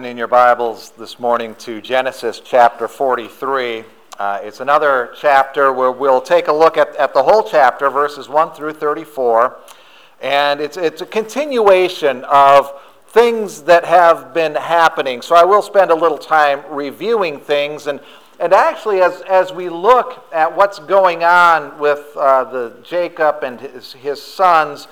[0.00, 3.84] open in your Bibles this morning to Genesis chapter 43.
[4.18, 8.26] Uh, it's another chapter where we'll take a look at, at the whole chapter, verses
[8.26, 9.58] 1 through 34.
[10.22, 15.20] And it's, it's a continuation of things that have been happening.
[15.20, 17.86] So I will spend a little time reviewing things.
[17.86, 18.00] And,
[18.38, 23.60] and actually, as, as we look at what's going on with uh, the Jacob and
[23.60, 24.88] his, his sons,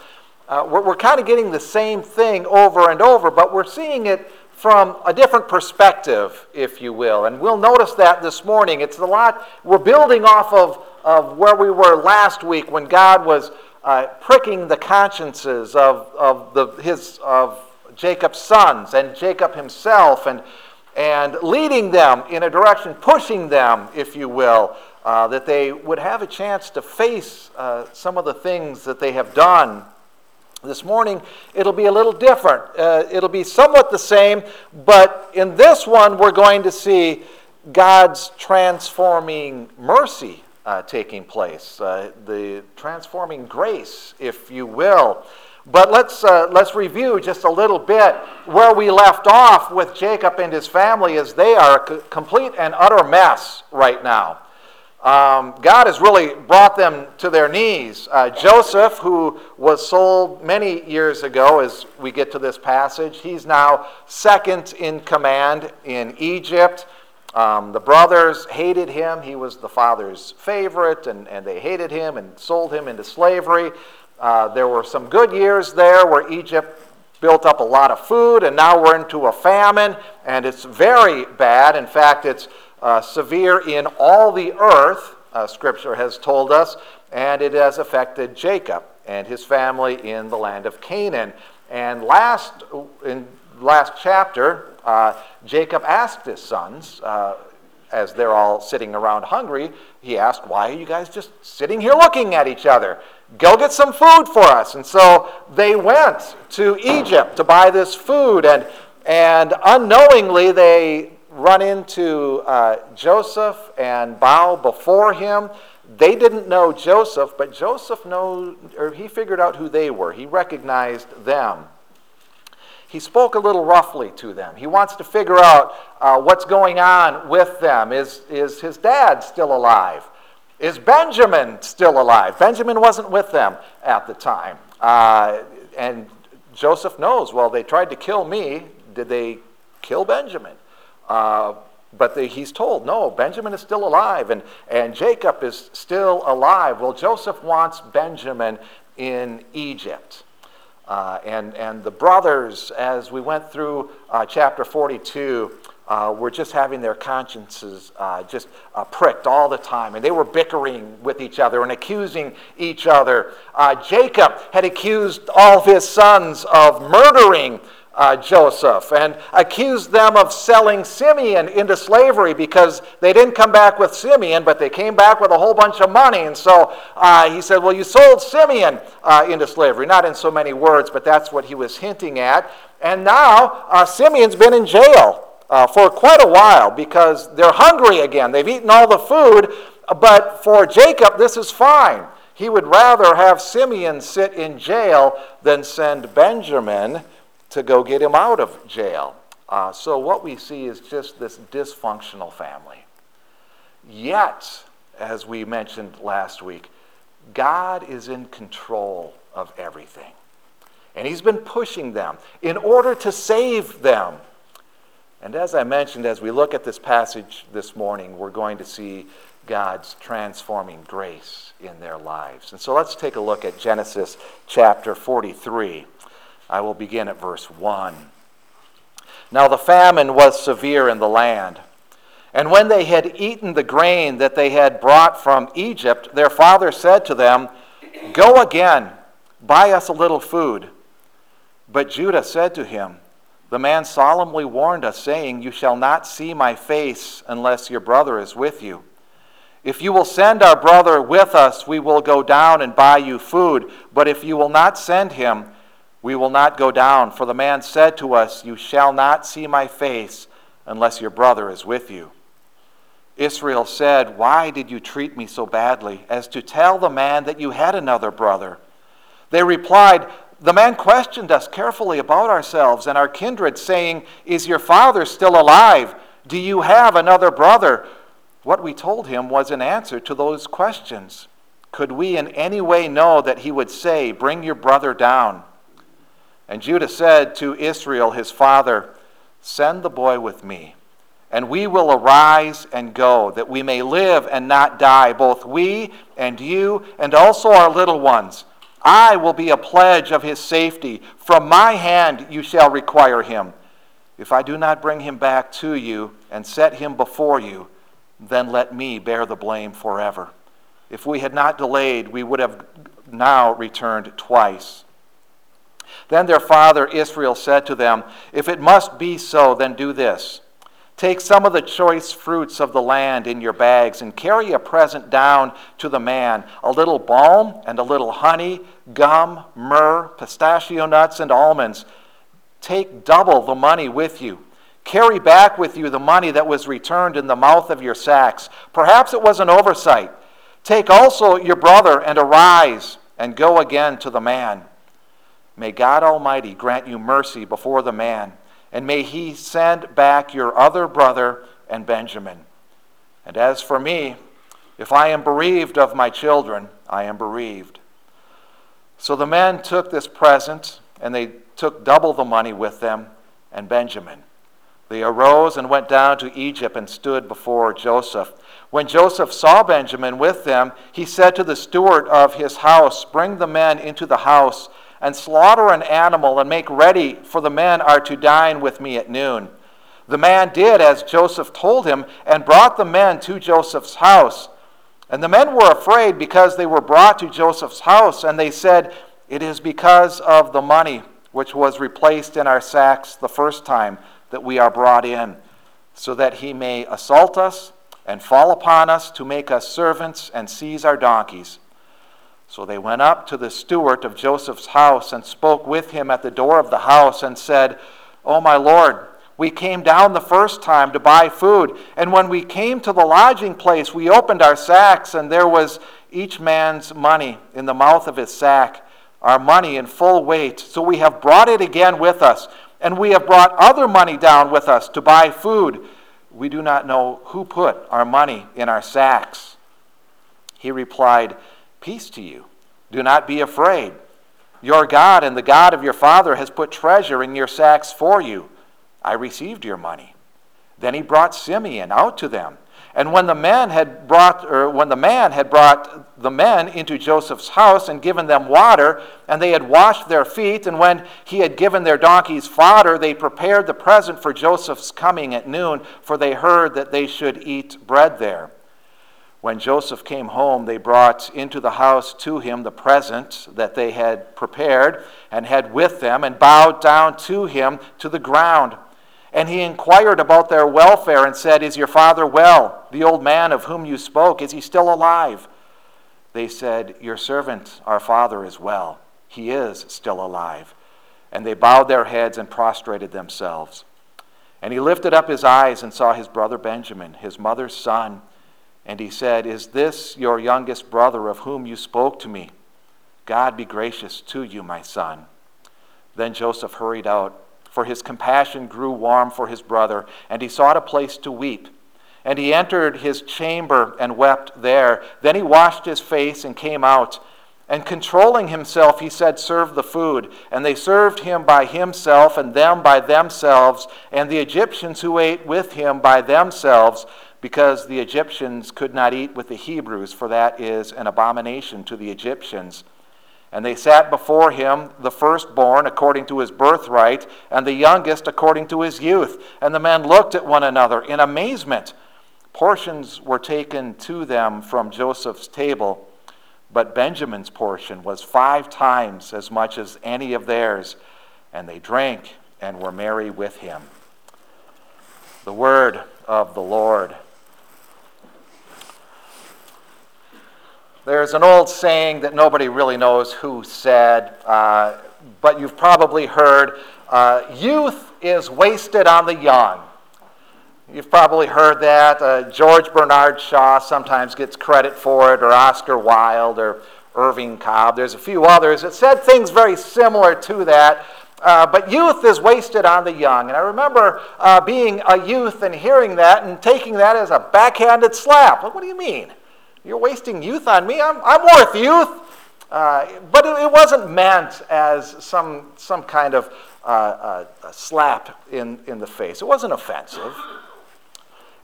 [0.49, 4.07] uh, we're, we're kind of getting the same thing over and over, but we're seeing
[4.07, 7.27] it from a different perspective, if you will.
[7.27, 8.81] And we'll notice that this morning.
[8.81, 13.25] It's a lot, we're building off of, of where we were last week when God
[13.25, 13.53] was
[13.85, 17.61] uh, pricking the consciences of, of, the, his, of
[17.95, 20.43] Jacob's sons and Jacob himself and,
[20.97, 26.01] and leading them in a direction, pushing them, if you will, uh, that they would
[26.01, 29.85] have a chance to face uh, some of the things that they have done
[30.63, 31.23] this morning,
[31.55, 32.65] it'll be a little different.
[32.77, 34.43] Uh, it'll be somewhat the same,
[34.85, 37.23] but in this one, we're going to see
[37.73, 45.25] God's transforming mercy uh, taking place, uh, the transforming grace, if you will.
[45.65, 50.41] But let's, uh, let's review just a little bit where we left off with Jacob
[50.41, 54.39] and his family, as they are a complete and utter mess right now.
[55.03, 58.09] Um, God has really brought them to their knees.
[58.11, 63.47] Uh, Joseph, who was sold many years ago, as we get to this passage, he's
[63.47, 66.87] now second in command in Egypt.
[67.33, 69.23] Um, the brothers hated him.
[69.23, 73.71] He was the father's favorite, and, and they hated him and sold him into slavery.
[74.19, 76.83] Uh, there were some good years there where Egypt
[77.21, 81.25] built up a lot of food, and now we're into a famine, and it's very
[81.37, 81.77] bad.
[81.77, 82.49] In fact, it's
[82.83, 86.77] uh, severe in all the earth, uh, Scripture has told us,
[87.13, 91.33] and it has affected Jacob and his family in the land of Canaan.
[91.71, 92.65] And last,
[93.05, 93.27] in
[93.61, 97.37] last chapter, uh, Jacob asked his sons, uh,
[97.91, 101.95] as they're all sitting around hungry, he asked, Why are you guys just sitting here
[101.95, 102.99] looking at each other?
[103.39, 104.75] Go get some food for us.
[104.75, 108.67] And so they went to Egypt to buy this food, and,
[109.07, 115.51] and unknowingly they run into uh, Joseph and bow before him.
[115.97, 120.13] They didn't know Joseph, but Joseph know, or he figured out who they were.
[120.13, 121.65] He recognized them.
[122.89, 124.57] He spoke a little roughly to them.
[124.57, 127.93] He wants to figure out uh, what's going on with them.
[127.93, 130.05] Is, is his dad still alive?
[130.59, 132.39] Is Benjamin still alive?
[132.39, 134.59] Benjamin wasn't with them at the time.
[134.81, 135.43] Uh,
[135.77, 136.07] and
[136.53, 138.65] Joseph knows, well, they tried to kill me.
[138.95, 139.39] Did they
[139.83, 140.58] kill Benjamin?
[141.09, 141.55] Uh,
[141.97, 146.81] but the, he's told, no, Benjamin is still alive and, and Jacob is still alive.
[146.81, 148.59] Well, Joseph wants Benjamin
[148.97, 150.25] in Egypt.
[150.87, 155.53] Uh, and, and the brothers, as we went through uh, chapter 42,
[155.87, 159.95] uh, were just having their consciences uh, just uh, pricked all the time.
[159.95, 163.33] And they were bickering with each other and accusing each other.
[163.87, 167.61] Jacob had accused all of his sons of murdering
[167.95, 173.79] uh, Joseph and accused them of selling Simeon into slavery because they didn't come back
[173.79, 176.21] with Simeon, but they came back with a whole bunch of money.
[176.21, 179.87] And so uh, he said, Well, you sold Simeon uh, into slavery.
[179.87, 182.51] Not in so many words, but that's what he was hinting at.
[182.81, 185.25] And now uh, Simeon's been in jail.
[185.51, 188.31] Uh, for quite a while because they're hungry again.
[188.31, 189.49] They've eaten all the food,
[189.99, 192.05] but for Jacob, this is fine.
[192.35, 197.03] He would rather have Simeon sit in jail than send Benjamin
[197.51, 199.17] to go get him out of jail.
[199.49, 202.85] Uh, so what we see is just this dysfunctional family.
[203.89, 204.65] Yet,
[204.99, 206.71] as we mentioned last week,
[207.35, 210.13] God is in control of everything.
[210.95, 214.17] And He's been pushing them in order to save them.
[215.23, 218.65] And as I mentioned, as we look at this passage this morning, we're going to
[218.65, 219.07] see
[219.47, 222.53] God's transforming grace in their lives.
[222.53, 224.17] And so let's take a look at Genesis
[224.47, 225.87] chapter 43.
[226.51, 227.95] I will begin at verse 1.
[229.31, 231.61] Now the famine was severe in the land.
[232.33, 236.73] And when they had eaten the grain that they had brought from Egypt, their father
[236.73, 237.49] said to them,
[238.13, 238.91] Go again,
[239.45, 240.69] buy us a little food.
[241.71, 242.97] But Judah said to him,
[243.51, 248.19] The man solemnly warned us, saying, You shall not see my face unless your brother
[248.19, 248.85] is with you.
[249.65, 253.19] If you will send our brother with us, we will go down and buy you
[253.19, 253.71] food.
[253.93, 255.47] But if you will not send him,
[256.03, 259.47] we will not go down, for the man said to us, You shall not see
[259.47, 260.29] my face
[260.67, 262.13] unless your brother is with you.
[263.17, 267.41] Israel said, Why did you treat me so badly, as to tell the man that
[267.41, 268.59] you had another brother?
[269.31, 270.09] They replied,
[270.41, 275.39] The man questioned us carefully about ourselves and our kindred, saying, Is your father still
[275.39, 275.97] alive?
[276.29, 277.87] Do you have another brother?
[278.45, 281.27] What we told him was an answer to those questions.
[281.73, 285.43] Could we in any way know that he would say, Bring your brother down?
[286.49, 288.91] And Judah said to Israel, his father,
[289.41, 290.75] Send the boy with me,
[291.31, 295.93] and we will arise and go, that we may live and not die, both we
[296.17, 298.45] and you, and also our little ones.
[298.83, 301.03] I will be a pledge of his safety.
[301.19, 303.53] From my hand you shall require him.
[304.17, 307.69] If I do not bring him back to you and set him before you,
[308.19, 310.31] then let me bear the blame forever.
[310.91, 312.67] If we had not delayed, we would have
[313.11, 314.85] now returned twice.
[316.09, 318.03] Then their father Israel said to them,
[318.33, 320.41] If it must be so, then do this.
[320.97, 324.59] Take some of the choice fruits of the land in your bags and carry a
[324.59, 328.63] present down to the man a little balm and a little honey,
[328.93, 331.85] gum, myrrh, pistachio nuts, and almonds.
[332.61, 334.41] Take double the money with you.
[334.83, 338.49] Carry back with you the money that was returned in the mouth of your sacks.
[338.73, 340.11] Perhaps it was an oversight.
[340.65, 344.65] Take also your brother and arise and go again to the man.
[345.59, 348.33] May God Almighty grant you mercy before the man
[348.73, 352.41] and may he send back your other brother and Benjamin.
[353.25, 354.17] And as for me,
[354.77, 357.79] if I am bereaved of my children, I am bereaved.
[358.99, 363.07] So the men took this present, and they took double the money with them
[363.53, 364.23] and Benjamin.
[364.89, 368.33] They arose and went down to Egypt and stood before Joseph.
[368.71, 373.37] When Joseph saw Benjamin with them, he said to the steward of his house, Bring
[373.37, 374.69] the men into the house
[375.01, 378.97] and slaughter an animal and make ready, for the men are to dine with me
[378.97, 379.49] at noon.
[380.09, 384.49] The man did as Joseph told him and brought the men to Joseph's house.
[385.11, 388.95] And the men were afraid because they were brought to Joseph's house, and they said,
[389.29, 391.03] It is because of the money
[391.33, 393.99] which was replaced in our sacks the first time
[394.31, 395.37] that we are brought in,
[395.95, 397.73] so that he may assault us
[398.07, 401.59] and fall upon us to make us servants and seize our donkeys.
[402.49, 406.23] So they went up to the steward of Joseph's house and spoke with him at
[406.23, 407.79] the door of the house and said,
[408.25, 409.07] O my Lord,
[409.37, 413.07] we came down the first time to buy food, and when we came to the
[413.07, 415.79] lodging place, we opened our sacks, and there was
[416.11, 418.85] each man's money in the mouth of his sack,
[419.23, 420.59] our money in full weight.
[420.59, 422.49] So we have brought it again with us,
[422.81, 425.87] and we have brought other money down with us to buy food.
[426.33, 429.57] We do not know who put our money in our sacks.
[430.59, 431.37] He replied,
[431.89, 432.45] Peace to you.
[432.93, 433.95] Do not be afraid.
[434.61, 438.21] Your God and the God of your father has put treasure in your sacks for
[438.21, 438.51] you.
[439.03, 440.15] I received your money.
[440.79, 442.59] Then he brought Simeon out to them.
[442.95, 446.99] And when the man had brought or when the man had brought the men into
[446.99, 451.39] Joseph's house and given them water, and they had washed their feet, and when he
[451.39, 456.19] had given their donkeys fodder, they prepared the present for Joseph's coming at noon, for
[456.19, 458.51] they heard that they should eat bread there.
[459.41, 463.93] When Joseph came home, they brought into the house to him the present that they
[463.93, 468.77] had prepared and had with them, and bowed down to him to the ground.
[469.33, 472.89] And he inquired about their welfare and said, Is your father well?
[472.91, 475.47] The old man of whom you spoke, is he still alive?
[476.33, 478.99] They said, Your servant, our father, is well.
[479.29, 480.75] He is still alive.
[481.31, 483.85] And they bowed their heads and prostrated themselves.
[484.61, 488.23] And he lifted up his eyes and saw his brother Benjamin, his mother's son
[488.89, 492.51] and he said, Is this your youngest brother of whom you spoke to me?
[493.27, 495.27] God be gracious to you, my son.
[496.17, 497.39] Then Joseph hurried out,
[497.71, 501.69] for his compassion grew warm for his brother, and he sought a place to weep.
[502.25, 505.05] And he entered his chamber and wept there.
[505.21, 507.23] Then he washed his face and came out.
[507.69, 510.33] And controlling himself, he said, Serve the food.
[510.51, 515.47] And they served him by himself, and them by themselves, and the Egyptians who ate
[515.47, 517.05] with him by themselves
[517.41, 521.97] because the Egyptians could not eat with the Hebrews, for that is an abomination to
[521.97, 522.85] the Egyptians.
[523.53, 528.67] And they sat before him, the firstborn according to his birthright, and the youngest according
[528.69, 529.43] to his youth.
[529.63, 531.95] And the men looked at one another in amazement.
[532.53, 536.07] Portions were taken to them from Joseph's table,
[536.71, 540.97] but Benjamin's portion was five times as much as any of theirs.
[541.53, 543.83] And they drank and were merry with him.
[545.45, 547.17] The word of the Lord.
[551.09, 554.99] There's an old saying that nobody really knows who said, uh,
[555.41, 559.81] but you've probably heard uh, youth is wasted on the young.
[560.93, 562.21] You've probably heard that.
[562.21, 566.83] Uh, George Bernard Shaw sometimes gets credit for it, or Oscar Wilde, or,
[567.15, 567.97] Irving Cobb.
[567.97, 571.07] There's a few others that said things very similar to that.
[571.41, 573.49] Uh, but youth is wasted on the young.
[573.49, 577.49] And I remember uh, being a youth and hearing that and taking that as a
[577.51, 578.63] backhanded slap.
[578.63, 579.33] Like, what do you mean?
[579.89, 581.01] You're wasting youth on me?
[581.01, 582.11] I'm, I'm worth youth.
[582.71, 586.53] Uh, but it, it, wasn't meant as some, some kind of
[586.85, 589.41] uh, uh, slap in, in the face.
[589.41, 590.37] It wasn't offensive.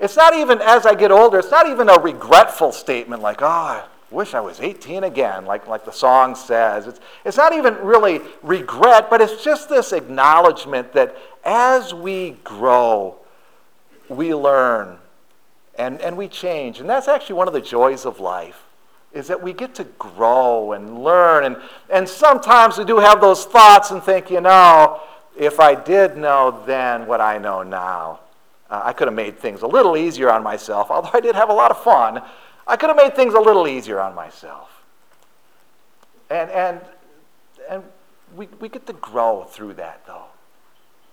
[0.01, 3.47] It's not even, as I get older, it's not even a regretful statement like, oh,
[3.47, 6.87] I wish I was 18 again, like, like the song says.
[6.87, 11.15] It's, it's not even really regret, but it's just this acknowledgement that
[11.45, 13.17] as we grow,
[14.09, 14.97] we learn
[15.79, 16.81] and, and we change.
[16.81, 18.61] And that's actually one of the joys of life
[19.13, 21.45] is that we get to grow and learn.
[21.45, 21.57] And,
[21.89, 25.01] and sometimes we do have those thoughts and think, you know,
[25.39, 28.21] if I did know then what I know now,
[28.71, 31.49] uh, I could have made things a little easier on myself, although I did have
[31.49, 32.23] a lot of fun.
[32.67, 34.71] I could have made things a little easier on myself.
[36.31, 36.81] And, and,
[37.69, 37.83] and
[38.35, 40.25] we, we get to grow through that, though.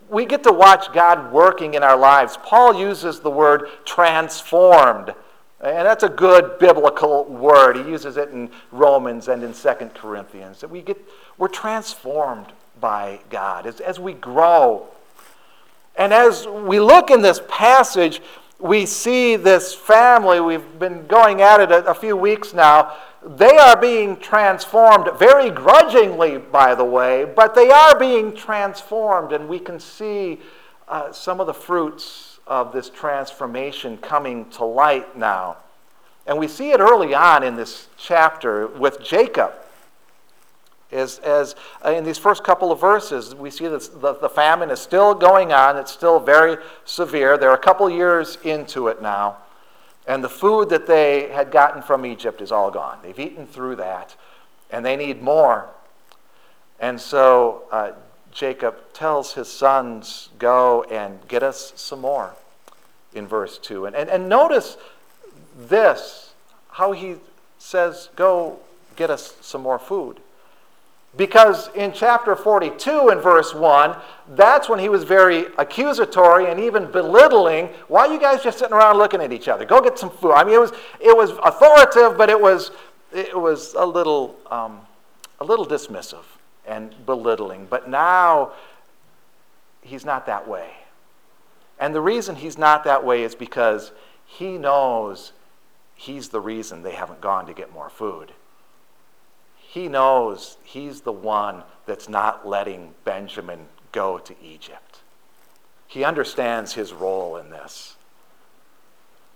[0.10, 2.38] We get to watch God working in our lives.
[2.43, 5.13] Paul uses the word transformed,
[5.62, 7.77] and that's a good biblical word.
[7.77, 10.62] He uses it in Romans and in 2 Corinthians.
[10.62, 10.98] That we get,
[11.38, 12.48] we're transformed
[12.79, 14.89] by God as, as we grow
[15.96, 18.22] and as we look in this passage,
[18.60, 22.96] we see this family, we've been going at it a, a, few weeks now.
[23.24, 29.48] They are being transformed, very grudgingly, by the way, but they are being transformed, and
[29.48, 30.40] we can see
[30.88, 35.58] uh, some of the fruits of this transformation coming to light now.
[36.25, 39.54] And we see it early on in this chapter with Jacob.
[40.92, 44.70] As, as uh, in these first couple of verses, we see that the, the famine
[44.70, 45.78] is still going on.
[45.78, 47.38] It's still very severe.
[47.38, 49.38] They're a couple years into it now.
[50.08, 53.00] And the food that they had gotten from Egypt is all gone.
[53.03, 54.15] They've eaten through that,
[54.70, 55.70] and they need more.
[56.79, 57.91] And so uh,
[58.31, 62.34] Jacob tells his sons, Go and get us some more,
[63.13, 63.86] in verse 2.
[63.86, 64.77] And, and, and notice
[65.55, 66.34] this
[66.72, 67.17] how he
[67.60, 68.60] says, Go
[68.96, 70.20] get us some more food.
[71.18, 73.98] Because in chapter 42 and verse 1,
[74.30, 77.68] that's when he was very accusatory and even belittling.
[77.89, 79.65] Why are you guys just sitting around looking at each other?
[79.65, 80.32] Go get some food.
[80.32, 82.72] I mean, it was, it was authoritative, but it was,
[83.13, 84.80] it was a, little, um,
[85.41, 86.24] a little dismissive
[86.65, 87.68] and belittling.
[87.70, 88.53] But now
[89.82, 90.70] he's not that way.
[91.77, 93.91] And the reason he's not that way is because
[94.25, 95.34] he knows
[95.96, 98.32] he's the reason they haven't gone to get more food
[99.72, 105.00] he knows he's the one that's not letting Benjamin go to Egypt.
[105.88, 107.96] He understands his role in this.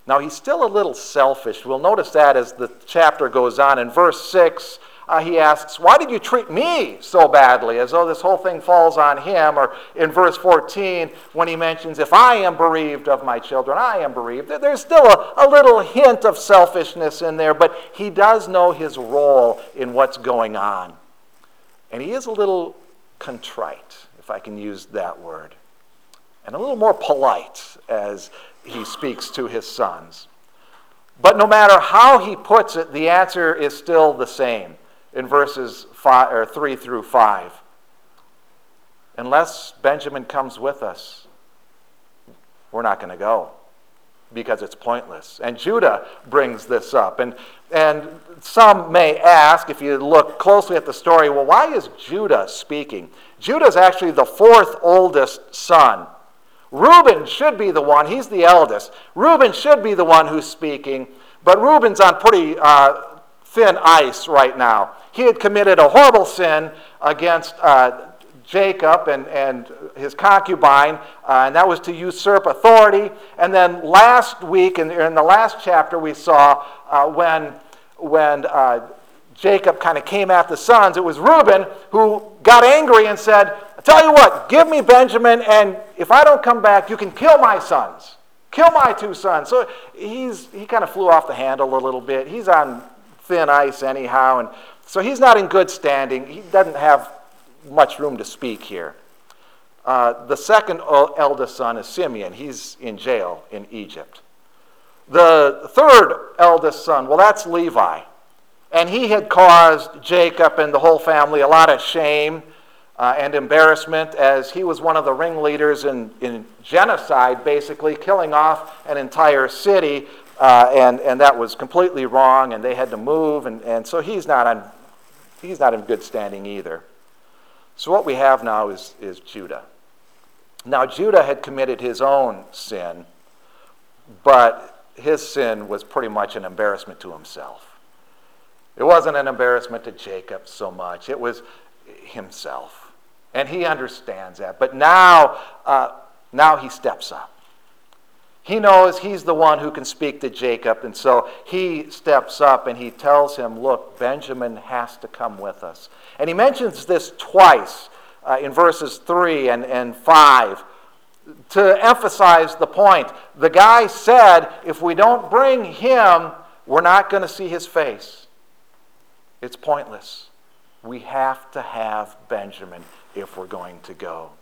[0.05, 1.65] Now, he's still a little selfish.
[1.65, 3.79] We'll notice that as the chapter goes on.
[3.79, 4.77] In verse 6,
[5.07, 7.77] uh, he asks, Why did you treat me so badly?
[7.77, 9.57] As though this whole thing falls on him.
[9.57, 13.97] Or in verse 14, when he mentions, If I am bereaved of my children, I
[13.97, 14.49] am bereaved.
[14.49, 18.97] There's still a, a little hint of selfishness in there, but he does know his
[18.97, 20.93] role in what's going on.
[21.91, 22.75] And he is a little
[23.19, 25.53] contrite, if I can use that word,
[26.47, 28.31] and a little more polite as
[28.63, 30.27] he speaks to his sons.
[31.21, 34.75] But no matter how he puts it, the answer is still the same
[35.15, 37.51] in verses five, or 3 through 5.
[39.17, 41.27] Unless Benjamin comes with us,
[42.71, 43.51] we're not going to go
[44.33, 45.39] because it's pointless.
[45.41, 47.19] And Judah brings this up.
[47.19, 47.35] And,
[47.71, 48.07] and
[48.41, 53.09] some may ask, if you look closely at the story, well, why is Judah speaking?
[53.39, 56.07] Judah is actually the fourth oldest son.
[56.71, 58.91] Reuben should be the one, he's the eldest.
[59.13, 61.07] Reuben should be the one who's speaking,
[61.45, 63.14] but Reuben's on pretty uh,
[63.55, 66.69] thin ice right now he had committed a horrible sin
[67.01, 68.09] against uh,
[68.43, 73.09] Jacob and, and his concubine, uh, and that was to usurp authority.
[73.37, 77.53] And then last week, in, in the last chapter, we saw uh, when,
[77.97, 78.87] when uh,
[79.33, 83.53] Jacob kind of came at the sons, it was Reuben who got angry and said,
[83.77, 87.11] I tell you what, give me Benjamin, and if I don't come back, you can
[87.11, 88.17] kill my sons.
[88.51, 89.47] Kill my two sons.
[89.47, 92.27] So he's, he kind of flew off the handle a little bit.
[92.27, 92.83] He's on
[93.25, 94.39] thin ice anyhow.
[94.39, 94.49] And
[94.85, 96.27] so he's not in good standing.
[96.27, 97.11] He doesn't have
[97.69, 98.95] much room to speak here.
[99.85, 102.33] Uh, the second eldest son is Simeon.
[102.33, 104.21] He's in jail in Egypt.
[105.07, 108.01] The third eldest son, well, that's Levi.
[108.71, 112.41] And he had caused Jacob and the whole family a lot of shame
[112.97, 118.33] uh, and embarrassment as he was one of the ringleaders in, in genocide, basically, killing
[118.33, 120.07] off an entire city.
[120.39, 123.45] Uh, and, and that was completely wrong, and they had to move.
[123.45, 124.63] And, and so he's not on
[125.41, 126.83] he's not in good standing either.
[127.75, 129.63] So what we have now is, is Judah.
[130.65, 133.05] Now, Judah had committed his own sin,
[134.23, 137.77] but his sin was pretty much an embarrassment to himself.
[138.77, 141.41] It wasn't an embarrassment to Jacob so much, it was
[142.05, 142.91] himself.
[143.33, 144.59] And he understands that.
[144.59, 145.91] But now, uh,
[146.31, 147.34] now he steps up.
[148.45, 152.67] He knows he's the one who can speak to Jacob, and so he steps up
[152.67, 155.89] and he tells him, Look, Benjamin has to come with us.
[156.19, 157.89] And he mentions this twice
[158.23, 160.63] uh, in verses 3 and, and 5
[161.49, 163.07] to emphasize the point.
[163.35, 166.31] The guy said, If we don't bring him,
[166.67, 168.27] we're not going to see his face.
[169.41, 170.29] It's pointless.
[170.83, 172.83] We have to have Benjamin
[173.15, 174.33] if we're going to go.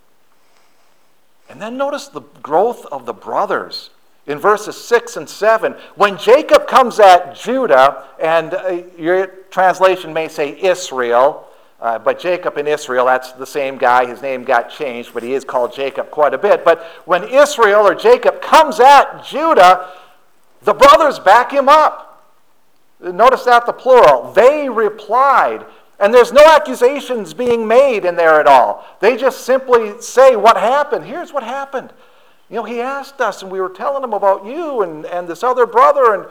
[1.49, 3.89] And then notice the growth of the brothers
[4.25, 5.73] in verses 6 and 7.
[5.95, 11.47] When Jacob comes at Judah, and uh, your translation may say Israel,
[11.81, 14.05] uh, but Jacob and Israel, that's the same guy.
[14.05, 16.63] His name got changed, but he is called Jacob quite a bit.
[16.63, 19.89] But when Israel or Jacob comes at Judah,
[20.61, 22.09] the brothers back him up.
[23.01, 24.31] Notice that the plural.
[24.31, 25.65] They replied.
[25.99, 28.85] And there's no accusations being made in there at all.
[29.01, 31.05] They just simply say what happened.
[31.05, 31.91] Here's what happened.
[32.53, 35.41] You know, he asked us, and we were telling him about you and, and this
[35.41, 36.27] other brother, and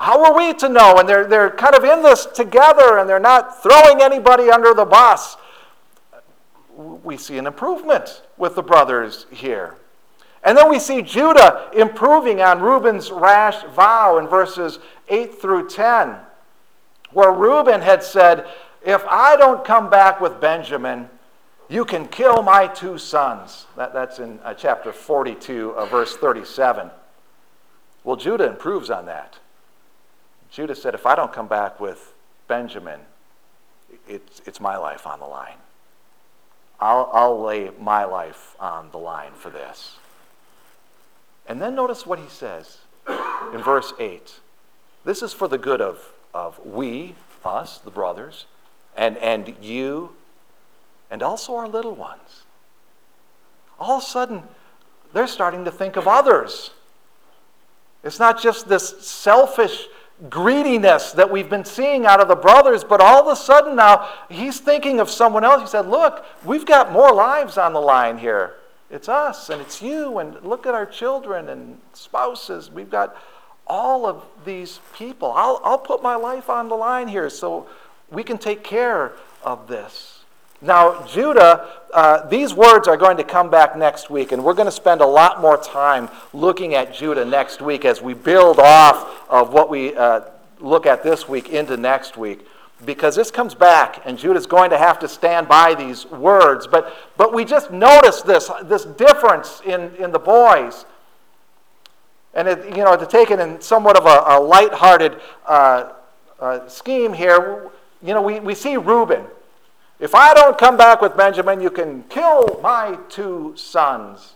[0.00, 0.96] how are we to know?
[0.96, 4.86] And they're, they're kind of in this together, and they're not throwing anybody under the
[4.86, 5.36] bus.
[6.74, 9.74] We see an improvement with the brothers here.
[10.42, 14.78] And then we see Judah improving on Reuben's rash vow in verses
[15.10, 16.16] 8 through 10,
[17.12, 18.46] where Reuben had said,
[18.86, 21.10] if I don't come back with Benjamin,
[21.68, 23.66] you can kill my two sons.
[23.76, 26.90] That, that's in uh, chapter 42, uh, verse 37.
[28.04, 29.38] Well, Judah improves on that.
[30.50, 32.14] Judah said, If I don't come back with
[32.46, 33.00] Benjamin,
[34.08, 35.56] it's, it's my life on the line.
[36.80, 39.96] I'll, I'll lay my life on the line for this.
[41.46, 42.78] And then notice what he says
[43.52, 44.40] in verse 8.
[45.04, 48.46] This is for the good of, of we, us, the brothers,
[48.96, 50.10] and, and you,
[51.10, 52.44] and also our little ones.
[53.78, 54.42] All of a sudden,
[55.12, 56.70] they're starting to think of others.
[58.02, 59.86] It's not just this selfish
[60.28, 64.08] greediness that we've been seeing out of the brothers, but all of a sudden now
[64.28, 65.62] he's thinking of someone else.
[65.62, 68.56] He said, Look, we've got more lives on the line here.
[68.90, 72.70] It's us and it's you, and look at our children and spouses.
[72.70, 73.16] We've got
[73.66, 75.32] all of these people.
[75.32, 77.66] I'll, I'll put my life on the line here so
[78.10, 80.17] we can take care of this.
[80.60, 84.66] Now, Judah, uh, these words are going to come back next week, and we're going
[84.66, 89.24] to spend a lot more time looking at Judah next week as we build off
[89.30, 90.22] of what we uh,
[90.58, 92.44] look at this week into next week.
[92.84, 96.66] Because this comes back, and Judah's going to have to stand by these words.
[96.66, 100.86] But, but we just notice this, this difference in, in the boys.
[102.34, 105.92] And it, you know, to take it in somewhat of a, a lighthearted uh,
[106.40, 107.70] uh, scheme here,
[108.02, 109.24] you know, we, we see Reuben.
[110.00, 114.34] If I don't come back with Benjamin, you can kill my two sons.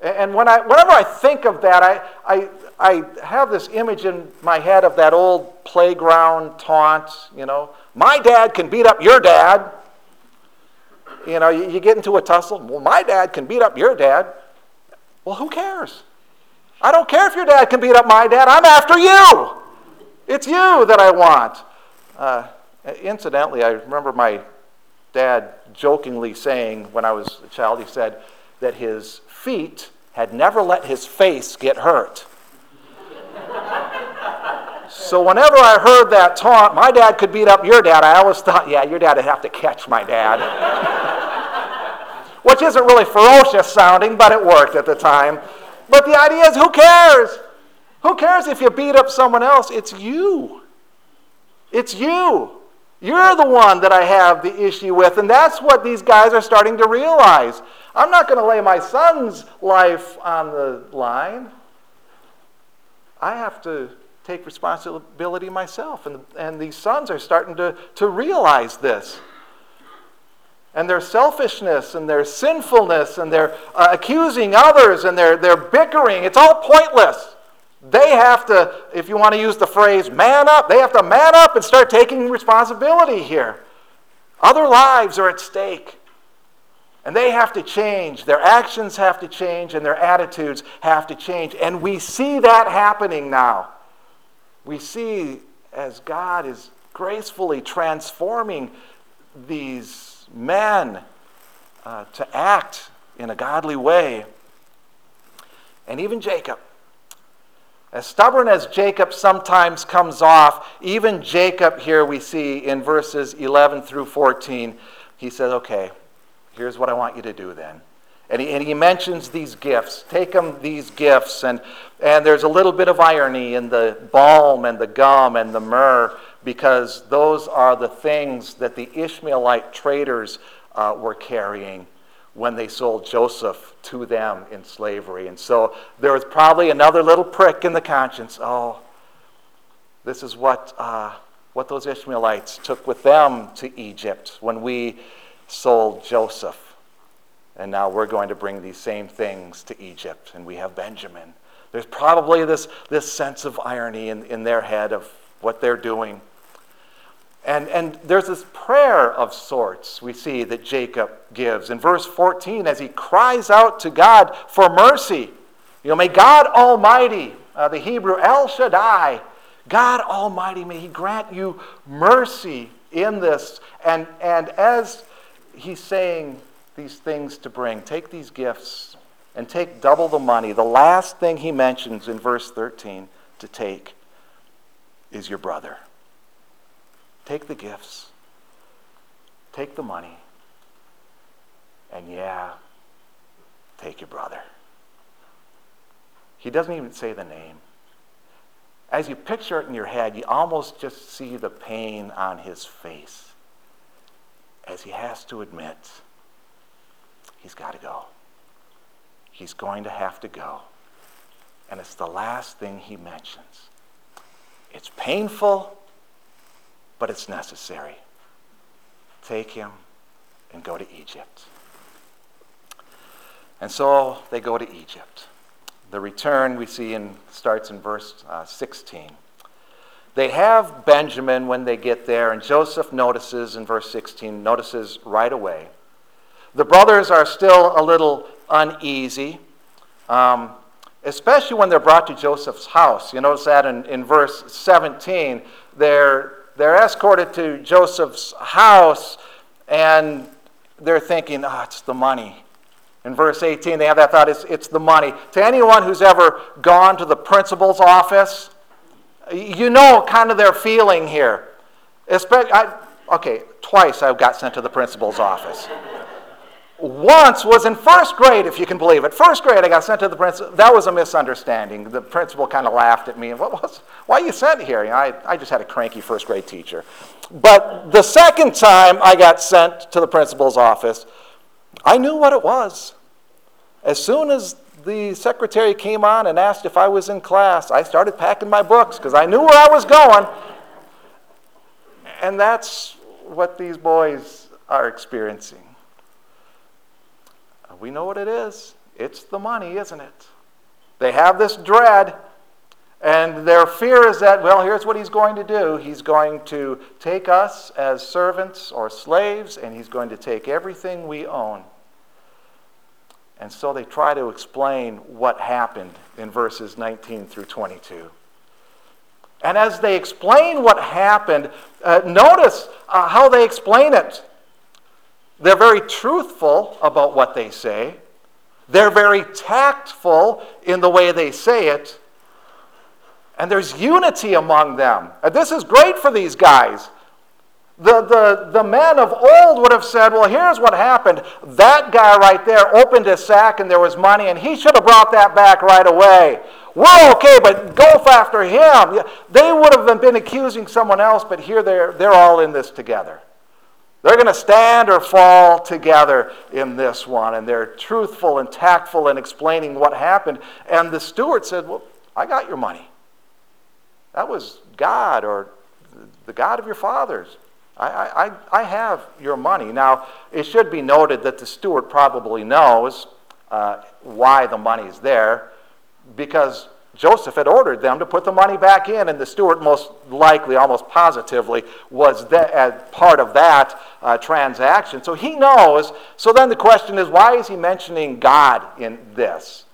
[0.00, 4.28] And when I, whenever I think of that, I, I, I have this image in
[4.42, 9.20] my head of that old playground taunt, you know, my dad can beat up your
[9.20, 9.70] dad.
[11.26, 13.94] You know, you, you get into a tussle, well, my dad can beat up your
[13.94, 14.26] dad.
[15.24, 16.02] Well, who cares?
[16.80, 18.48] I don't care if your dad can beat up my dad.
[18.48, 19.50] I'm after you.
[20.26, 21.58] It's you that I want.
[22.18, 22.48] Uh,
[23.00, 24.40] Incidentally, I remember my
[25.12, 28.20] dad jokingly saying when I was a child, he said
[28.60, 32.26] that his feet had never let his face get hurt.
[34.88, 38.38] so whenever I heard that taunt, my dad could beat up your dad, I always
[38.38, 40.40] thought, yeah, your dad would have to catch my dad.
[42.42, 45.38] Which isn't really ferocious sounding, but it worked at the time.
[45.88, 47.38] But the idea is who cares?
[48.02, 49.70] Who cares if you beat up someone else?
[49.70, 50.62] It's you.
[51.70, 52.61] It's you.
[53.02, 55.18] You're the one that I have the issue with.
[55.18, 57.60] And that's what these guys are starting to realize.
[57.96, 61.50] I'm not going to lay my son's life on the line.
[63.20, 63.90] I have to
[64.22, 66.06] take responsibility myself.
[66.06, 69.18] And, and these sons are starting to, to realize this.
[70.72, 76.22] And their selfishness and their sinfulness and their uh, accusing others and their, their bickering,
[76.22, 77.34] it's all pointless.
[77.82, 81.02] They have to, if you want to use the phrase man up, they have to
[81.02, 83.64] man up and start taking responsibility here.
[84.40, 85.98] Other lives are at stake.
[87.04, 88.24] And they have to change.
[88.24, 91.56] Their actions have to change, and their attitudes have to change.
[91.60, 93.70] And we see that happening now.
[94.64, 95.40] We see
[95.72, 98.70] as God is gracefully transforming
[99.48, 101.00] these men
[101.84, 104.24] uh, to act in a godly way.
[105.88, 106.60] And even Jacob.
[107.92, 113.82] As stubborn as Jacob sometimes comes off, even Jacob here we see in verses 11
[113.82, 114.78] through 14,
[115.18, 115.90] he says, Okay,
[116.52, 117.82] here's what I want you to do then.
[118.30, 120.06] And he, and he mentions these gifts.
[120.08, 121.44] Take them these gifts.
[121.44, 121.60] And,
[122.00, 125.60] and there's a little bit of irony in the balm and the gum and the
[125.60, 130.38] myrrh because those are the things that the Ishmaelite traders
[130.74, 131.86] uh, were carrying
[132.34, 135.28] when they sold Joseph to them in slavery.
[135.28, 138.38] And so there was probably another little prick in the conscience.
[138.40, 138.80] Oh,
[140.04, 141.14] this is what, uh,
[141.52, 144.98] what those Ishmaelites took with them to Egypt when we
[145.46, 146.58] sold Joseph.
[147.56, 151.34] And now we're going to bring these same things to Egypt, and we have Benjamin.
[151.70, 155.10] There's probably this, this sense of irony in, in their head of
[155.42, 156.22] what they're doing.
[157.44, 161.70] And, and there's this prayer of sorts we see that Jacob gives.
[161.70, 165.30] In verse 14, as he cries out to God for mercy,
[165.82, 169.20] you know, may God Almighty, uh, the Hebrew El Shaddai,
[169.68, 173.60] God Almighty, may He grant you mercy in this.
[173.84, 175.04] And, and as
[175.54, 176.40] he's saying
[176.76, 178.96] these things to bring, take these gifts
[179.34, 180.52] and take double the money.
[180.52, 183.94] The last thing he mentions in verse 13 to take
[185.10, 185.78] is your brother.
[187.32, 188.08] Take the gifts,
[189.54, 190.18] take the money,
[191.90, 192.50] and yeah,
[193.78, 194.42] take your brother.
[196.36, 197.56] He doesn't even say the name.
[198.90, 202.66] As you picture it in your head, you almost just see the pain on his
[202.66, 203.30] face
[204.68, 205.90] as he has to admit
[207.38, 208.04] he's got to go.
[209.30, 210.60] He's going to have to go.
[211.70, 213.70] And it's the last thing he mentions.
[214.70, 215.78] It's painful,
[217.02, 217.96] but it's necessary.
[219.26, 219.72] Take him
[220.54, 221.46] and go to Egypt.
[223.60, 225.26] And so they go to Egypt.
[225.90, 229.10] The return we see in starts in verse uh, 16.
[230.14, 235.32] They have Benjamin when they get there, and Joseph notices in verse 16, notices right
[235.32, 235.66] away.
[236.54, 239.40] The brothers are still a little uneasy,
[240.08, 240.52] um,
[241.02, 243.12] especially when they're brought to Joseph's house.
[243.12, 245.42] You notice that in, in verse 17,
[245.76, 249.18] they're they're escorted to Joseph's house,
[249.68, 250.28] and
[250.80, 252.44] they're thinking, oh, it's the money.
[253.04, 255.12] In verse 18, they have that thought, it's, it's the money.
[255.32, 258.50] To anyone who's ever gone to the principal's office,
[259.32, 261.48] you know kind of their feeling here.
[262.08, 262.74] Especially, I,
[263.12, 265.68] okay, twice I've got sent to the principal's office
[266.82, 269.14] once was in first grade, if you can believe it.
[269.14, 270.52] First grade, I got sent to the principal.
[270.56, 271.84] That was a misunderstanding.
[271.84, 273.32] The principal kind of laughed at me.
[273.34, 274.82] What was, why are you sent here?
[274.82, 276.84] You know, I, I just had a cranky first grade teacher.
[277.30, 281.06] But the second time I got sent to the principal's office,
[281.84, 282.94] I knew what it was.
[283.84, 287.84] As soon as the secretary came on and asked if I was in class, I
[287.84, 290.26] started packing my books because I knew where I was going.
[292.20, 295.71] And that's what these boys are experiencing.
[297.82, 298.76] We know what it is.
[298.96, 300.26] It's the money, isn't it?
[301.00, 302.14] They have this dread,
[303.00, 305.78] and their fear is that, well, here's what he's going to do.
[305.78, 311.08] He's going to take us as servants or slaves, and he's going to take everything
[311.08, 311.64] we own.
[313.40, 318.08] And so they try to explain what happened in verses 19 through 22.
[319.42, 321.50] And as they explain what happened,
[321.82, 324.22] uh, notice uh, how they explain it.
[325.42, 327.96] They're very truthful about what they say.
[328.68, 331.98] They're very tactful in the way they say it.
[333.38, 335.10] And there's unity among them.
[335.22, 336.88] And this is great for these guys.
[337.78, 341.22] The, the, the men of old would have said, Well, here's what happened.
[341.42, 344.84] That guy right there opened his sack and there was money, and he should have
[344.84, 346.40] brought that back right away.
[346.76, 349.02] We're okay, but go after him.
[349.30, 353.20] They would have been accusing someone else, but here they're, they're all in this together.
[354.02, 357.34] They're going to stand or fall together in this one.
[357.34, 360.40] And they're truthful and tactful in explaining what happened.
[360.68, 361.82] And the steward said, Well,
[362.16, 362.88] I got your money.
[364.12, 365.48] That was God or
[366.26, 367.36] the God of your fathers.
[367.76, 369.72] I, I, I have your money.
[369.72, 373.06] Now, it should be noted that the steward probably knows
[373.50, 375.50] uh, why the money's there
[376.16, 376.68] because
[377.02, 380.54] Joseph had ordered them to put the money back in, and the steward, most likely,
[380.54, 385.02] almost positively, was as part of that uh, transaction.
[385.02, 385.92] So he knows.
[386.16, 389.64] So then the question is why is he mentioning God in this?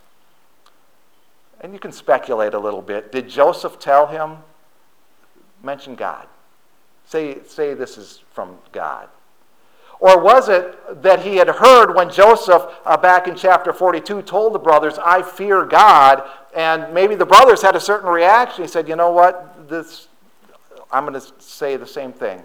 [1.61, 3.13] And you can speculate a little bit.
[3.13, 4.39] Did Joseph tell him,
[5.63, 6.27] mention God?
[7.05, 9.11] Say, say this is from God.
[10.01, 14.53] Or was it that he had heard when Joseph, uh, back in chapter 42, told
[14.53, 16.23] the brothers, I fear God?
[16.55, 18.63] And maybe the brothers had a certain reaction.
[18.63, 19.69] He said, You know what?
[19.69, 20.07] This,
[20.93, 22.43] I'm going to say the same thing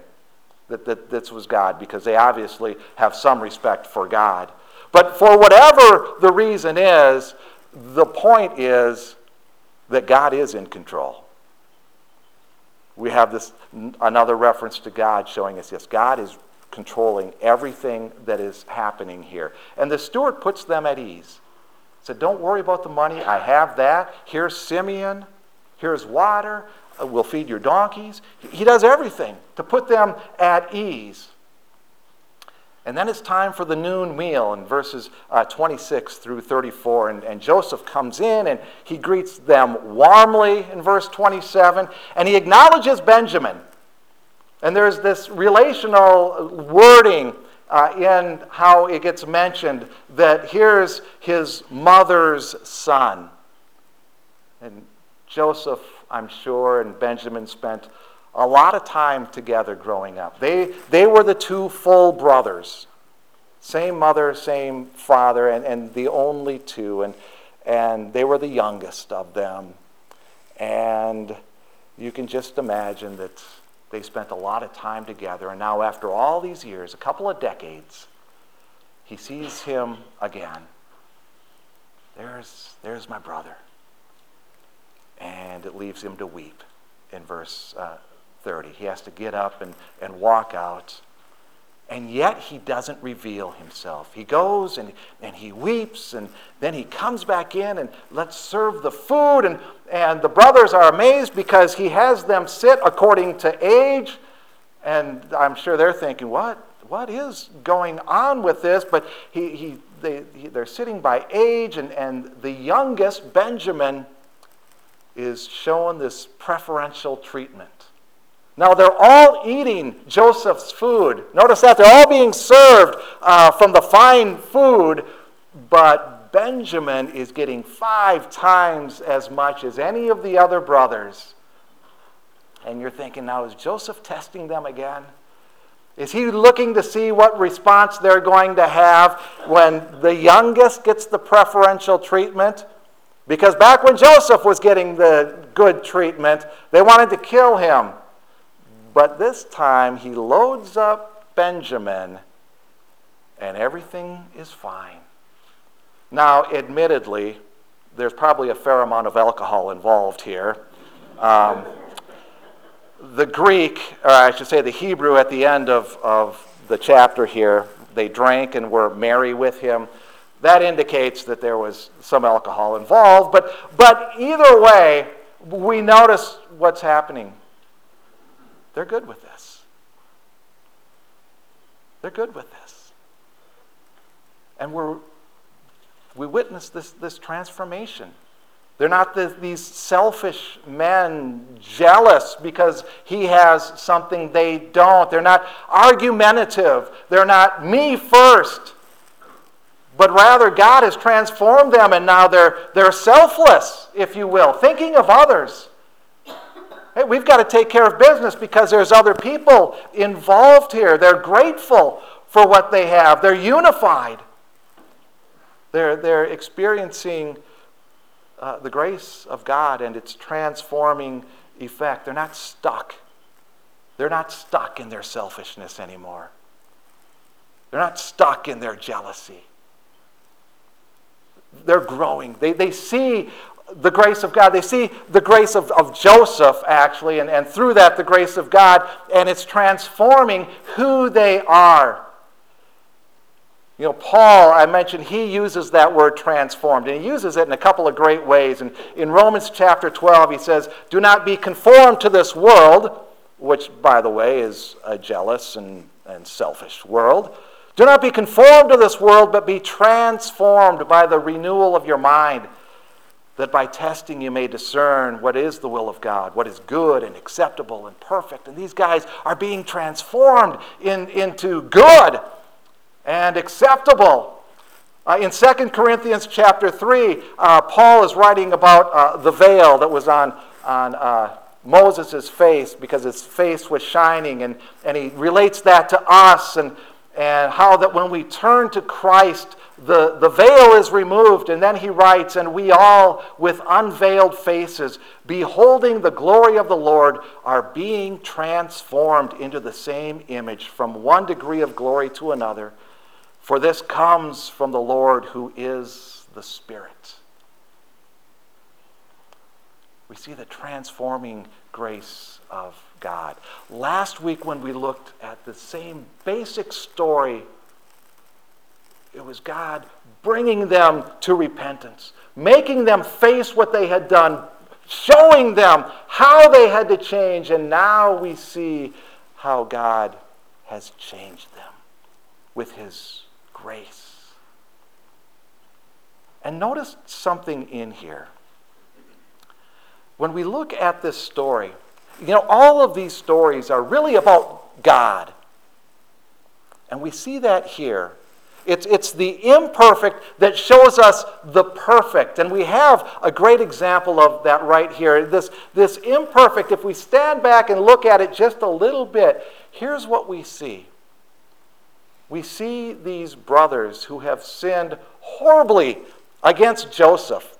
[0.68, 4.50] that, that this was God because they obviously have some respect for God.
[4.90, 7.34] But for whatever the reason is,
[7.72, 9.16] the point is
[9.88, 11.24] that God is in control.
[12.96, 13.52] We have this
[14.00, 16.38] another reference to God showing us yes, God is
[16.74, 19.52] controlling everything that is happening here.
[19.76, 21.40] And the steward puts them at ease.
[22.02, 23.22] Said, Don't worry about the money.
[23.22, 24.12] I have that.
[24.24, 25.24] Here's Simeon.
[25.76, 26.64] Here's water.
[27.00, 28.22] Uh, we'll feed your donkeys.
[28.50, 31.28] He does everything to put them at ease.
[32.86, 37.10] And then it's time for the noon meal in verses uh, 26 through 34.
[37.10, 41.88] And, and Joseph comes in and he greets them warmly in verse 27.
[42.16, 43.58] And he acknowledges Benjamin.
[44.64, 47.34] And there's this relational wording
[47.68, 53.28] uh, in how it gets mentioned that here's his mother's son.
[54.62, 54.86] And
[55.26, 57.88] Joseph, I'm sure, and Benjamin spent
[58.34, 60.40] a lot of time together growing up.
[60.40, 62.86] They, they were the two full brothers.
[63.60, 67.02] Same mother, same father, and, and the only two.
[67.02, 67.12] And,
[67.66, 69.74] and they were the youngest of them.
[70.58, 71.36] And
[71.98, 73.44] you can just imagine that
[73.94, 77.30] they spent a lot of time together, and now, after all these years, a couple
[77.30, 78.08] of decades,
[79.04, 80.62] he sees him again.
[82.16, 83.56] There's, there's my brother.
[85.18, 86.64] And it leaves him to weep
[87.12, 87.98] in verse uh,
[88.42, 88.70] 30.
[88.70, 91.00] He has to get up and, and walk out
[91.88, 94.14] and yet he doesn't reveal himself.
[94.14, 96.28] He goes and, and he weeps, and
[96.60, 99.40] then he comes back in and let's serve the food.
[99.40, 99.58] And,
[99.90, 104.18] and the brothers are amazed because he has them sit according to age.
[104.82, 108.84] And I'm sure they're thinking, what, what is going on with this?
[108.84, 114.06] But he, he, they, he, they're sitting by age, and, and the youngest, Benjamin,
[115.16, 117.70] is shown this preferential treatment.
[118.56, 121.24] Now they're all eating Joseph's food.
[121.34, 125.04] Notice that they're all being served uh, from the fine food,
[125.70, 131.34] but Benjamin is getting five times as much as any of the other brothers.
[132.64, 135.04] And you're thinking, now is Joseph testing them again?
[135.96, 141.06] Is he looking to see what response they're going to have when the youngest gets
[141.06, 142.66] the preferential treatment?
[143.28, 147.92] Because back when Joseph was getting the good treatment, they wanted to kill him.
[148.94, 152.20] But this time he loads up Benjamin
[153.40, 154.98] and everything is fine.
[156.10, 157.38] Now, admittedly,
[157.96, 160.56] there's probably a fair amount of alcohol involved here.
[161.18, 161.64] Um,
[163.16, 167.26] the Greek, or I should say the Hebrew at the end of, of the chapter
[167.26, 169.88] here, they drank and were merry with him.
[170.40, 173.32] That indicates that there was some alcohol involved.
[173.32, 175.08] But, but either way,
[175.44, 177.32] we notice what's happening.
[178.74, 179.62] They're good with this.
[182.02, 182.92] They're good with this.
[184.58, 184.96] And we're,
[186.14, 188.10] we witness this, this transformation.
[188.76, 195.10] They're not the, these selfish men jealous because he has something they don't.
[195.10, 196.90] They're not argumentative.
[197.08, 198.74] They're not me first.
[199.96, 204.96] But rather, God has transformed them and now they're, they're selfless, if you will, thinking
[204.96, 205.68] of others.
[206.94, 210.96] Hey, we've got to take care of business because there's other people involved here.
[210.96, 214.18] They're grateful for what they have, they're unified.
[215.70, 217.36] They're, they're experiencing
[218.38, 221.24] uh, the grace of God and its transforming
[221.58, 222.04] effect.
[222.04, 222.94] They're not stuck.
[223.96, 226.30] They're not stuck in their selfishness anymore.
[227.70, 229.44] They're not stuck in their jealousy.
[231.64, 232.36] They're growing.
[232.38, 233.30] They, they see
[233.72, 234.50] the grace of God.
[234.50, 238.50] They see the grace of, of Joseph, actually, and, and through that, the grace of
[238.50, 240.46] God, and it's transforming
[240.76, 242.06] who they are.
[243.78, 247.52] You know, Paul, I mentioned, he uses that word transformed, and he uses it in
[247.52, 248.60] a couple of great ways.
[248.60, 253.00] And in Romans chapter 12, he says, Do not be conformed to this world,
[253.38, 257.36] which, by the way, is a jealous and, and selfish world.
[257.74, 261.98] Do not be conformed to this world, but be transformed by the renewal of your
[261.98, 262.46] mind
[263.36, 267.02] that by testing you may discern what is the will of God, what is good
[267.02, 268.46] and acceptable and perfect.
[268.46, 272.20] And these guys are being transformed in, into good
[273.04, 274.42] and acceptable.
[275.06, 279.90] Uh, in 2 Corinthians chapter 3, uh, Paul is writing about uh, the veil that
[279.90, 280.32] was on,
[280.64, 286.02] on uh, Moses' face because his face was shining, and, and he relates that to
[286.06, 286.56] us.
[286.56, 286.74] And,
[287.16, 291.48] and how that when we turn to Christ, the, the veil is removed.
[291.48, 296.76] And then he writes, And we all, with unveiled faces, beholding the glory of the
[296.76, 302.72] Lord, are being transformed into the same image from one degree of glory to another.
[303.40, 307.16] For this comes from the Lord who is the Spirit.
[310.08, 313.36] We see the transforming grace of God.
[313.68, 317.42] Last week, when we looked at the same basic story,
[319.12, 319.84] it was God
[320.22, 324.44] bringing them to repentance, making them face what they had done,
[324.86, 328.92] showing them how they had to change, and now we see
[329.34, 330.16] how God
[330.66, 331.72] has changed them
[332.54, 334.30] with His grace.
[336.44, 338.28] And notice something in here.
[340.16, 341.72] When we look at this story,
[342.20, 345.32] you know, all of these stories are really about God.
[346.90, 348.12] And we see that here.
[348.66, 352.38] It's, it's the imperfect that shows us the perfect.
[352.38, 355.26] And we have a great example of that right here.
[355.26, 359.44] This, this imperfect, if we stand back and look at it just a little bit,
[359.70, 360.86] here's what we see.
[362.30, 365.98] We see these brothers who have sinned horribly
[366.42, 367.53] against Joseph.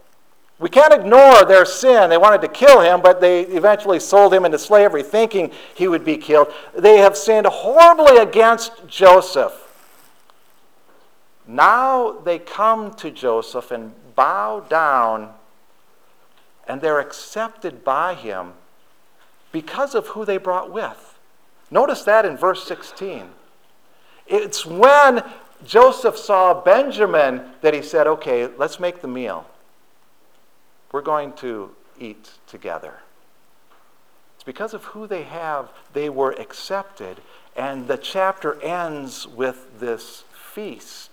[0.59, 2.11] We can't ignore their sin.
[2.11, 6.05] They wanted to kill him, but they eventually sold him into slavery thinking he would
[6.05, 6.53] be killed.
[6.77, 9.53] They have sinned horribly against Joseph.
[11.47, 15.35] Now they come to Joseph and bow down,
[16.69, 18.53] and they're accepted by him
[19.53, 21.19] because of who they brought with.
[21.71, 23.29] Notice that in verse 16.
[24.27, 25.23] It's when
[25.65, 29.47] Joseph saw Benjamin that he said, Okay, let's make the meal.
[30.95, 33.01] We're going to eat together.
[34.37, 37.21] It's because of who they have, they were accepted.
[37.57, 41.11] And the chapter ends with this feast.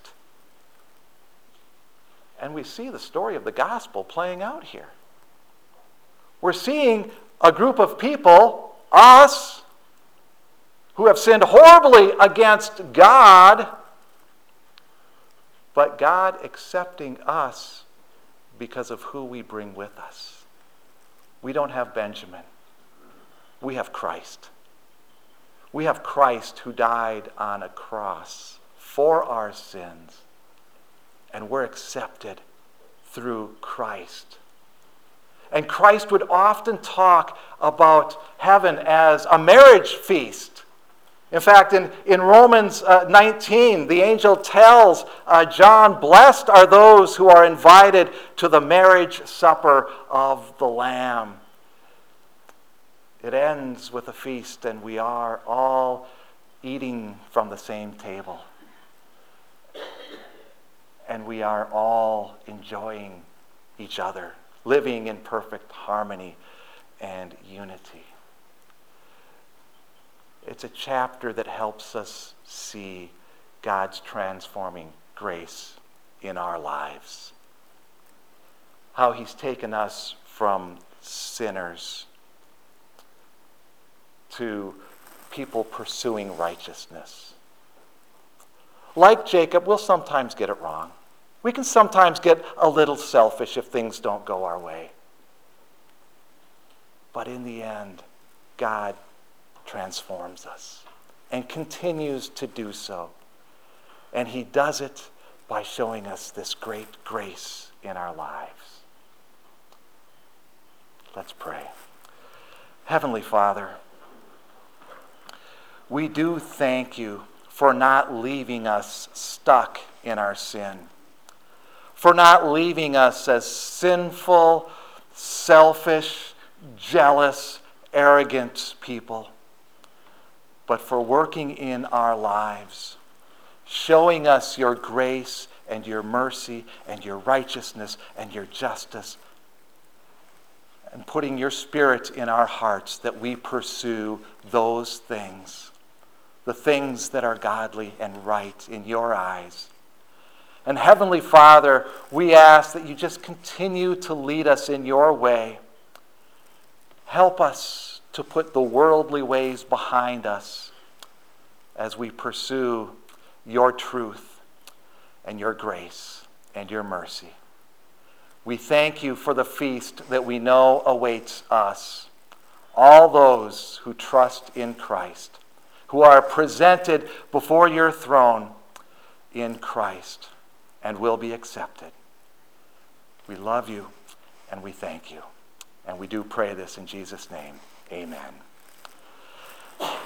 [2.40, 4.90] And we see the story of the gospel playing out here.
[6.42, 7.10] We're seeing
[7.42, 9.64] a group of people, us,
[10.94, 13.68] who have sinned horribly against God,
[15.74, 17.82] but God accepting us
[18.62, 20.44] because of who we bring with us.
[21.42, 22.44] We don't have Benjamin,
[23.60, 24.50] we have Christ.
[25.74, 30.22] We have Christ who died on a cross for our sins,
[31.34, 32.42] and we're accepted
[33.08, 34.38] through Christ.
[35.52, 40.61] And Christ would often talk about heaven as a marriage feast.
[41.32, 47.16] In fact, in, in Romans uh, 19, the angel tells uh, John, Blessed are those
[47.16, 51.36] who are invited to the marriage supper of the Lamb.
[53.24, 56.10] It ends with a feast, and we are all
[56.64, 58.42] eating from the same table.
[61.08, 63.22] And we are all enjoying
[63.80, 64.34] each other,
[64.66, 66.36] living in perfect harmony
[67.00, 68.04] and unity.
[70.48, 73.12] It's a chapter that helps us see
[73.62, 75.76] God's transforming grace
[76.22, 77.34] in our lives.
[78.94, 82.06] How He's taken us from sinners
[84.32, 84.74] to
[85.30, 87.34] people pursuing righteousness.
[88.96, 90.92] Like Jacob, we'll sometimes get it wrong.
[91.44, 94.92] We can sometimes get a little selfish if things don't go our way.
[97.14, 98.04] But in the end,
[98.58, 98.96] God
[99.72, 100.84] transforms us
[101.32, 103.10] and continues to do so.
[104.12, 105.10] And he does it
[105.48, 108.82] by showing us this great grace in our lives.
[111.16, 111.64] Let's pray.
[112.86, 113.76] Heavenly Father,
[115.90, 120.80] we do thank you for not leaving us stuck in our sin,
[121.96, 124.70] for not leaving us as sinful,
[125.14, 126.34] selfish,
[126.78, 127.60] jealous,
[127.94, 129.30] arrogant people
[130.72, 132.96] but for working in our lives,
[133.66, 139.18] showing us your grace and your mercy and your righteousness and your justice,
[140.94, 145.72] and putting your spirit in our hearts that we pursue those things,
[146.46, 149.68] the things that are godly and right in your eyes.
[150.66, 155.60] And Heavenly Father, we ask that you just continue to lead us in your way.
[157.08, 160.72] Help us to put the worldly ways behind us
[161.76, 162.92] as we pursue
[163.46, 164.42] your truth
[165.26, 167.34] and your grace and your mercy.
[168.44, 172.10] We thank you for the feast that we know awaits us,
[172.76, 175.38] all those who trust in Christ,
[175.88, 178.50] who are presented before your throne
[179.34, 180.30] in Christ
[180.84, 181.92] and will be accepted.
[183.28, 183.88] We love you
[184.52, 185.22] and we thank you.
[185.86, 187.56] And we do pray this in Jesus' name.
[187.92, 188.34] Amen.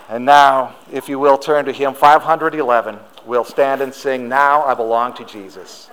[0.10, 4.74] And now, if you will turn to hymn 511, we'll stand and sing, Now I
[4.74, 5.90] Belong to Jesus.